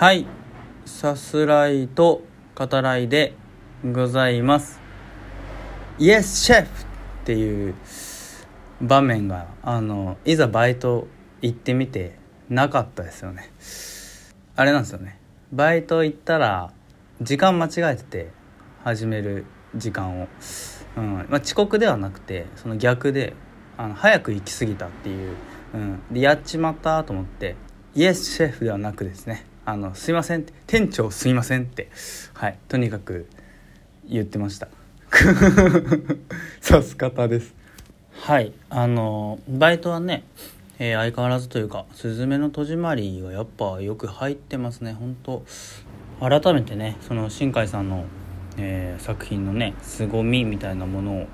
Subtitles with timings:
[0.00, 0.24] はい。
[0.86, 2.22] さすらいと
[2.54, 3.34] 語らいで
[3.84, 4.80] ございます。
[5.98, 6.86] イエスシェフっ
[7.26, 7.74] ていう
[8.80, 11.06] 場面があのいざバイト
[11.42, 12.16] 行ってみて
[12.48, 13.52] なかったですよね。
[14.56, 15.18] あれなんですよね。
[15.52, 16.72] バイト行ったら
[17.20, 18.30] 時間間違えてて
[18.82, 19.44] 始める
[19.76, 20.28] 時間を、
[20.96, 21.26] うん。
[21.28, 23.34] まあ、遅刻ではなくてその逆で
[23.76, 25.36] あの早く行き過ぎたっていう、
[25.74, 27.54] うん、でやっちまったと思って
[27.94, 29.49] イエスシェフではなくですね。
[29.64, 31.88] あのすいません店長すいませんって
[32.34, 33.26] はいとにかく
[34.08, 34.68] 言ってました。
[36.60, 37.54] さす方です。
[38.12, 40.24] はいあのバイトはね、
[40.78, 44.92] えー、相変わらずというか「すずめの戸締まり」がやっぱよく入ってますね。
[44.92, 45.44] 本当
[46.20, 48.04] 改めてねその新海さんの、
[48.58, 51.26] えー、作品のね凄みみたいなものを、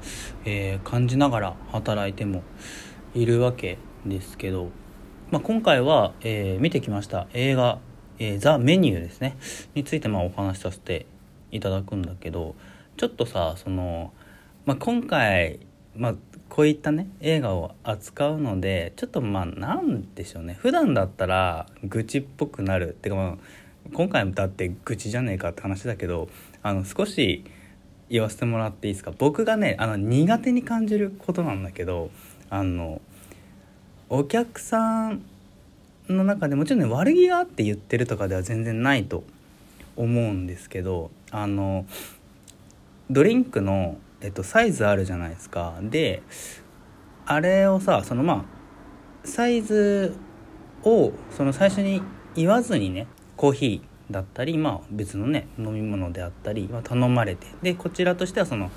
[0.45, 2.43] えー、感じながら働いても
[3.15, 4.71] いるわけですけど、
[5.31, 7.79] まあ、今回は、えー、見てきました映画
[8.19, 9.37] 「えー、ザ・メニュー」ですね。
[9.75, 11.07] についてまあお話しさせて
[11.51, 12.55] いただくんだけど
[12.97, 14.13] ちょっとさその、
[14.65, 15.61] まあ、今回、
[15.97, 16.15] まあ、
[16.49, 20.55] こういったね映画を扱うのでちょっとまあなんでしょうね。
[20.55, 22.91] 普段だったら愚痴っぽくなる。
[22.91, 23.37] ってかまあ
[23.93, 26.29] 今回もだって愚痴じゃねえかって話だけど
[26.63, 27.45] あの少し
[28.09, 29.13] 言わせてもらっていいですか？
[29.17, 32.11] 僕がねあの苦手に感じることなんだけど
[32.51, 33.01] あの
[34.09, 35.23] お客さん
[36.09, 39.25] の中でもちろんね悪気があって言ってるとかでは全然ないと
[39.97, 41.87] 思うんですけどあの
[43.11, 45.79] ドリンクの、えっと、サイズあるじゃないですか。
[45.83, 46.23] で
[47.25, 48.45] あれをさそのま
[49.25, 50.15] あサイズ
[50.85, 52.03] をその最初に
[52.35, 57.47] 言わずにねコーヒーだったり、まあ、別のね飲み物であったり、まあ、頼まれて。
[57.63, 58.71] でこちらとしてはその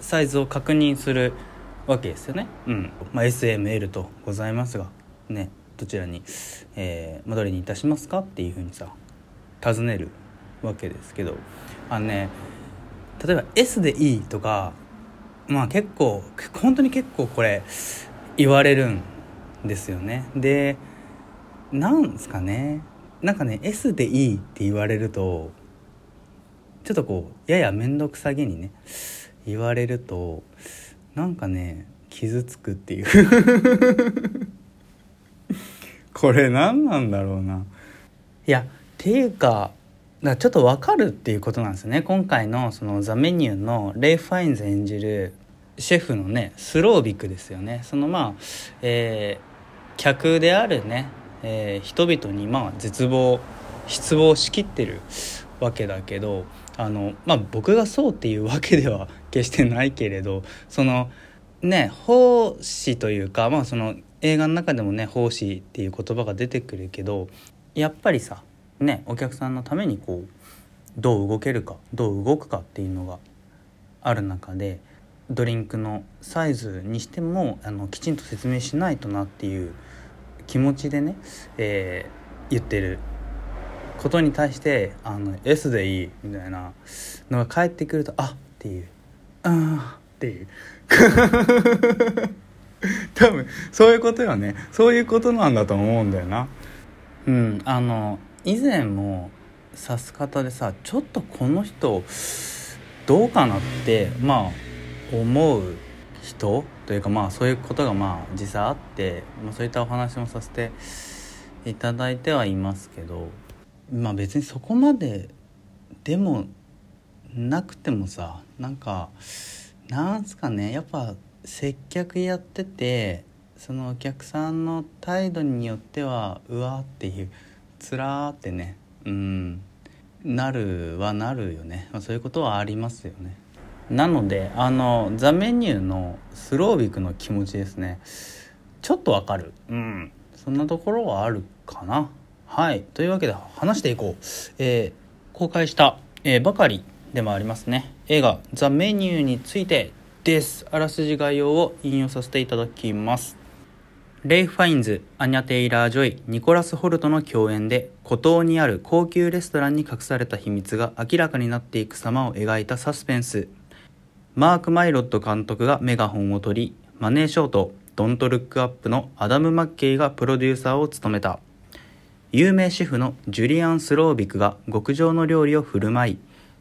[0.00, 1.32] サイズを確認する
[1.86, 2.46] わけですよね。
[2.66, 2.92] うん。
[3.12, 4.86] まあ、SML とございますが
[5.28, 5.50] ね。
[5.78, 6.22] どちらに、
[6.76, 8.92] えーまあ、どれにいたしますかっていうふうにさ
[9.62, 10.08] 尋ねる
[10.62, 11.34] わけですけど。
[11.90, 12.28] あのね
[13.24, 14.72] 例えば S でいいとか
[15.48, 17.62] まあ結構本当に結構これ
[18.36, 19.02] 言われるん
[19.64, 20.24] ですよね。
[20.36, 20.76] で
[21.72, 22.82] なんすかね。
[23.20, 25.50] なんかね S でいいって言われると
[26.84, 28.70] ちょっとこうやや面倒くさげにね
[29.44, 30.44] 言われると
[31.14, 34.47] なんかね傷つくっていう。
[36.20, 37.64] これ何なんだろうな。
[38.46, 38.64] いやっ
[38.96, 39.70] ていうか
[40.22, 42.02] だちょっと分かるっていうことなんですね。
[42.02, 45.32] 今回のそのザ・メニューのレイ・ファインズ演じる
[45.78, 47.82] シェフのねスロービックですよね。
[47.84, 48.42] そのまあ、
[48.82, 51.06] えー、客であるね、
[51.44, 53.38] えー、人々にまあ絶望
[53.86, 55.00] 失望しきってる
[55.60, 56.46] わけだけど
[56.76, 61.10] あのまあ僕がそうっていうわけでは 決してないけれどその
[61.62, 67.28] ね奉仕というかまあその映画の中でもね奉仕っていう言葉が出てくるけど
[67.74, 68.42] やっぱりさ
[68.80, 70.28] ねお客さんのためにこう
[71.00, 73.18] どう動けるかどう動くかっていうのが
[74.02, 74.80] ある中で
[75.30, 79.74] ドリンクのサイズにしてもあのきちんと説明しないとなっていう
[80.46, 81.16] 気持ちでね、
[81.58, 82.98] えー、言ってる
[83.98, 86.72] ことに対して「あの S でいい」みたいな
[87.30, 88.86] のが返ってくると「あっ」っていう
[89.44, 90.48] 「ああ」っていう。
[93.14, 94.54] 多分そういうことよね。
[94.72, 96.48] そういうことなんだと思うんだよな。
[97.26, 99.30] うんあの以前も
[99.72, 102.02] 指す方でさちょっとこの人
[103.06, 105.62] どうかなってまあ思う
[106.22, 106.64] 人？
[106.86, 110.70] というかまあそういうことがまあ実際あって、まあ、そういったお話もさせて
[111.66, 113.28] いただいてはいますけど
[113.92, 115.28] まあ別にそこまで
[116.04, 116.46] でも
[117.34, 119.10] なくてもさなんか
[119.90, 120.72] なんすかね。
[120.72, 123.24] やっぱ接客やってて
[123.56, 127.30] そのお客さんの態度によってはうわっていう
[127.78, 129.60] つらーってねうん
[130.24, 133.36] なるはなるよね、ま、そういうことはありますよね。
[133.90, 137.98] なのであのザ・メニューのスロービクの気持ちですね。
[138.82, 139.54] ちょっとわかる。
[139.68, 140.12] うん。
[140.36, 142.10] そんなところはあるかな。
[142.46, 142.82] はい。
[142.94, 144.24] というわけで話していこう、
[144.58, 144.92] えー、
[145.32, 146.84] 公開した、えー、ばかり
[147.14, 147.92] でもありますね。
[148.08, 149.92] 映画「ザ・メニュー」について
[150.24, 150.66] です。
[150.70, 153.36] あらすじ概要を引用させていただきます。
[154.24, 163.48] レイ・ファインズ、アニャ・テイラー・ジョイ、ニコラス・ホルトの共演で孤島にある高級レストランに隠された秘密が明らかになっていく様を描いたサスペンス。
[164.34, 171.38] マーク・マイロッド監督がメガホンを取りマネーショート「ドント・ルック・アップ」のアダム・マッケイがプロデューサーを務めた。
[172.30, 176.18] 有名シェフのジュリアン・スロービクが極上の料理を振る舞い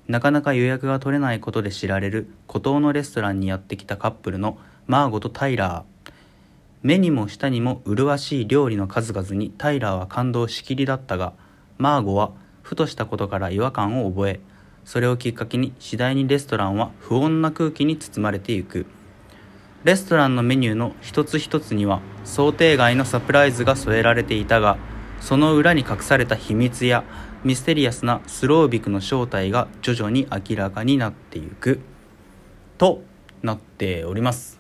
[0.07, 4.57] なかなか予約が取れないことで知られる孤島のレストランにやってきたカップルの
[4.88, 6.12] マーゴとタイラー。
[6.81, 11.33] 目にも舌にも麗しい料理の数々にタイラーは感動しきりだったが
[11.77, 12.31] マーゴは
[12.62, 14.39] ふとしたことから違和感を覚え
[14.86, 18.86] それをきっかけに次第にレストランは不穏な空気に包まれていく。
[19.83, 24.77] レストランのメニューの一つ一つには想定外のサプライズが添えられていたが
[25.21, 27.04] その裏に隠された秘密や
[27.44, 31.80] ミステリアスなスロービクの正体が徐々に明らかになっていく。
[32.78, 33.01] と
[33.42, 34.60] なっております。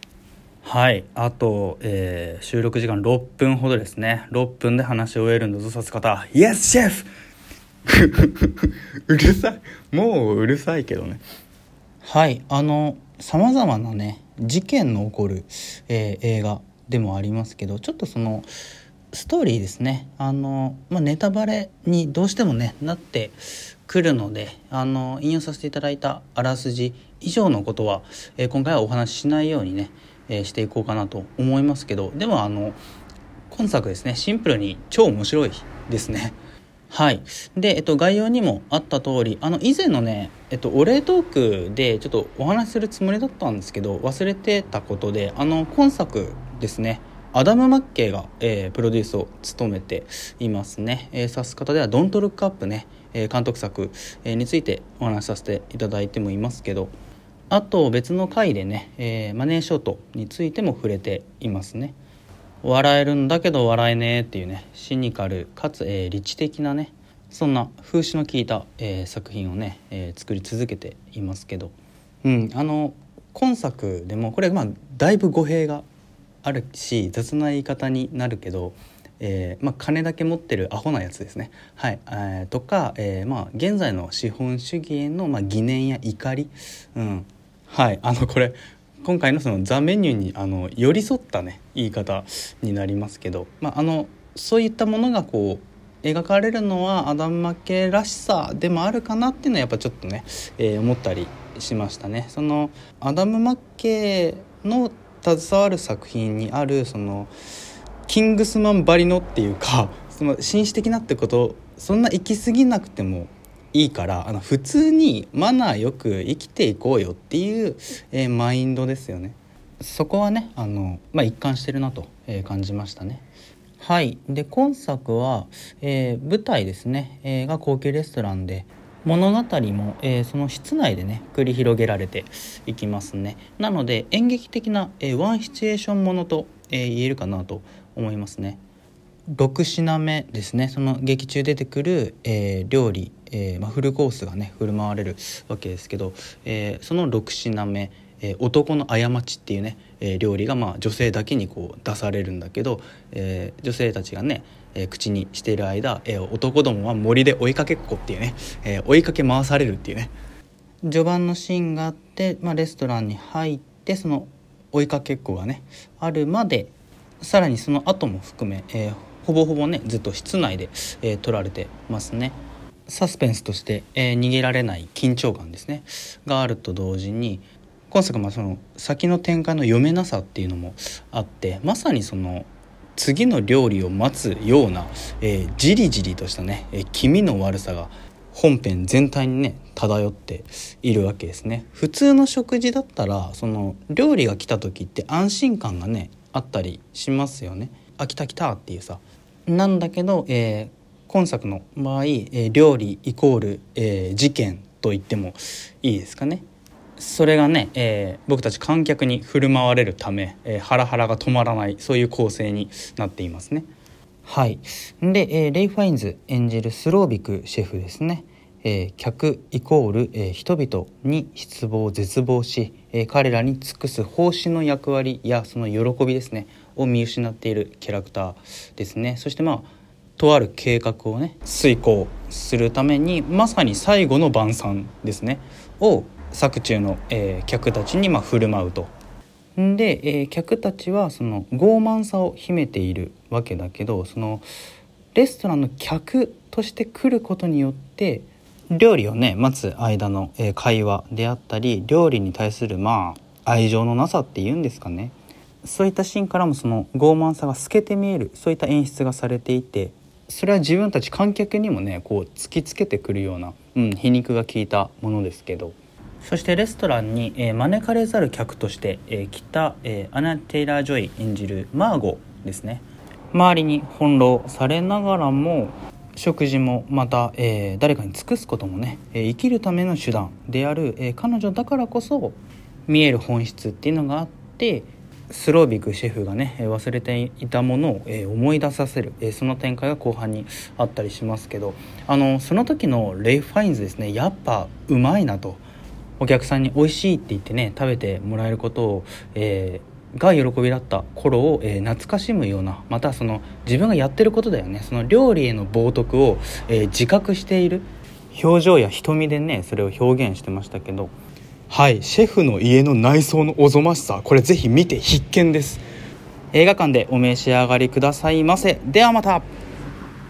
[0.61, 1.05] はい。
[1.15, 4.27] あと、えー、収録時間6分ほどですね。
[4.31, 6.27] 6分で話し終えるんだぞさす方。
[6.33, 7.05] イエスシェフ
[9.07, 9.95] うるさい。
[9.95, 11.19] もううるさいけどね。
[12.01, 12.41] はい。
[12.49, 15.45] あのさまざまなね事件の起こる、
[15.87, 18.43] えー、映画でもありますけどちょっとその
[19.13, 23.31] ストーリーですねあの、まあ、ネタバレにどうしてもねなって
[23.87, 28.01] くるのであの引用させていただいたあらすじ以上のことは、
[28.37, 29.89] えー、今回はお話ししないようにね、
[30.29, 32.73] えー、していこうかなと思いますけどでもあの
[33.49, 35.51] 今作ですねシンプルに超面白い
[35.89, 36.33] ですね。
[36.89, 37.21] はい。
[37.55, 47.01] で、えっと、概要にもあった通り、あの、以前のね、えっと、お礼トークでちょっとお話しするつもりだったんですけど、忘れてたことで、あの、今作ですね、
[47.37, 50.07] アダム・マッケイが、えー、プロデュースを務めて
[50.39, 51.07] いますね。
[51.11, 53.91] えー、指す方では、ドントルックアップね、えー、監督作、
[54.23, 56.89] えー、についてお話しさせていただいてもいますけど、
[57.49, 61.93] あと別の回でね、えー、マネーショートについても触れていますね。
[62.63, 66.91] 笑えるんだけど笑えねえっていうねシニカルかつ、えー、理知的なね
[67.29, 71.69] そんな風刺の効いた、えー、作品をね、えー、作り続けていますけど、
[72.25, 72.93] うん、あの
[73.33, 74.67] 今作でもこれまあ
[74.97, 75.83] だいぶ語弊が
[76.47, 78.71] あるし雑な言い方になるけど、
[79.19, 81.51] えーまあ、金だけ持ってるアホなやつですね。
[81.75, 81.99] はい。
[82.07, 86.49] えー、とか、えーまあ、現在の資本主義への、まあ、疑念や怒り、
[86.95, 87.25] うん、
[87.65, 87.99] はい。
[88.01, 88.53] あのこれ
[89.03, 92.23] 今回のそのザ・メニューにあの寄り添ったね言い方
[92.61, 100.23] になりますけど、まあ、あのそういったものがこう描かれるのはアダム・マッケらしさでもあるかなっていうのはやっぱちょっとね、
[100.57, 101.27] えー、思ったり
[101.59, 102.25] しましたね。
[102.29, 102.69] その
[103.01, 104.91] アダム・マッケの
[105.21, 107.27] 携わる作品にあるその
[108.07, 113.27] キングスマンばりのっていうか その紳士的なってことそんな行き過ぎなくても
[113.73, 117.75] いいからあの普通にマナーよく生きていこうよっていう、
[118.11, 119.33] えー、マインドですよね。
[119.81, 123.21] そこはねあの、まあ、一貫してるなと、えー、感じましたね。
[123.79, 124.17] はい。
[124.27, 125.45] で今作は、
[125.81, 128.65] えー、舞台ですね、え、が高級レストランで
[129.07, 132.25] 物語も、えー、その室内でね繰り広げられて
[132.65, 133.37] いきますね。
[133.57, 137.61] なので演劇的な、えー、ワンシチュエーションものと、えー、言えるかなと
[137.95, 138.59] 思いますね。
[139.33, 140.67] 6品目ですね。
[140.67, 145.15] その劇中出てくる、えー、料理、えーまあ、フルコースがね振る舞われる
[145.47, 146.11] わけですけど、
[146.43, 147.89] えー、その6品目、
[148.21, 152.81] えー、男の過ちっていうね、えー、料理がまあ女性だけにこう出されるんだけど、
[153.11, 154.43] えー、女性たちがね、
[154.73, 158.33] えー、口にしている間、えー、男どもは森で追いかけっこっていうね、
[158.63, 160.09] えー、追いかけ回されるっていうね
[160.81, 164.27] 序盤のシーンがあって、まあ、レストランに入ってその
[164.71, 165.63] 追いかけっこがね
[165.99, 166.67] あるまで
[167.21, 168.93] さらにその後も含め、えー、
[169.25, 170.69] ほぼほぼねずっと室内で、
[171.01, 172.31] えー、撮られてますね。
[172.87, 175.83] サスペンスとして、えー、逃げられない緊張感ですね
[176.25, 177.41] があると同時に
[177.97, 180.75] 今作はその先の展開の読めなさっていうのも
[181.09, 182.45] あってまさにその
[182.95, 184.85] 次の料理を待つような、
[185.19, 187.89] えー、じりじりとしたね、えー、気味の悪さが
[188.33, 190.43] 本編全体にね漂って
[190.83, 191.65] いるわけですね。
[191.71, 197.71] 普通の食事だったらその料理が来た時って安心感がねあったりしますよね。
[197.97, 198.99] あ来た来たっていうさ。
[199.47, 205.33] なんだけど、えー、今作の場合、えー、料理イコール、えー、事件と言っても
[205.81, 206.43] いいですかね。
[206.99, 213.63] それがね、えー、僕たち観客に振る舞われるため、えー、ハラハラが止まらないそういう構成になっていますね。
[214.23, 214.59] はい。
[215.01, 218.25] で、えー、レイ・ファインズ演じるスロービクシェフですね、
[218.63, 228.35] えー、客イコール、えー、人々に失望絶望し、えー、彼らに尽くす奉仕の役割やその喜びですねを見失っているキャラクター
[228.75, 229.15] ですね。
[229.17, 229.61] そしてまあ
[230.17, 235.39] とある計画をね遂行するためにまさに最後の晩餐ですね。
[235.79, 236.03] を
[236.37, 238.85] 作中の、えー、客たちにまあ振る舞うと。
[239.55, 244.39] で、えー、客たちはその傲慢さを秘めているわけだけどその
[245.15, 248.21] レストランの客として来ることによって
[248.69, 255.11] 料理をね待つ間の、えー、会話であったり料理に対するまあ愛情のなさっていうんですかね
[255.65, 259.89] そういったシーンからもその傲慢さが透けて見えるそういった演出がされていて
[260.29, 265.73] それは自分たち観客にもねこう突きつけてくるような、うん、皮肉が効いたものですけど
[266.21, 272.81] そしてレストランに、えー、招かれざる客として、えー、来た、えー、アナ・テイラー・ジョイ演じるマーゴですね。
[273.33, 275.69] 周りに翻弄されながらも
[276.15, 282.33] 食事もまた、えー、誰かに尽くすこともね、えー、生きるための手段である、えー、彼女だからこそ
[282.87, 284.83] 見える本質っていうのがあって
[285.29, 290.45] スロービックシェフがね忘れていたものを思い出させるその展開が後半に
[290.77, 291.73] あったりしますけど
[292.07, 294.13] あのその時のレイ・ファインズですね。
[294.13, 295.57] やっぱうまいなと。
[296.19, 299.03] お客さんに美味しいって言ってね食べてもらえることを、
[299.35, 304.79] えー、が喜びだった頃を、えー、懐かしむようなまたその自分がやってることだよね。
[304.79, 307.81] その料理への冒涜を、えー、自覚している
[308.43, 311.09] 表情や瞳でねそれを表現してましたけど
[311.69, 315.79] はいシェフの家の内装のおぞましさこれぜひ見て必見です。
[316.53, 318.79] 映画館でお召し上がりくださいませ。
[318.85, 319.41] ではまた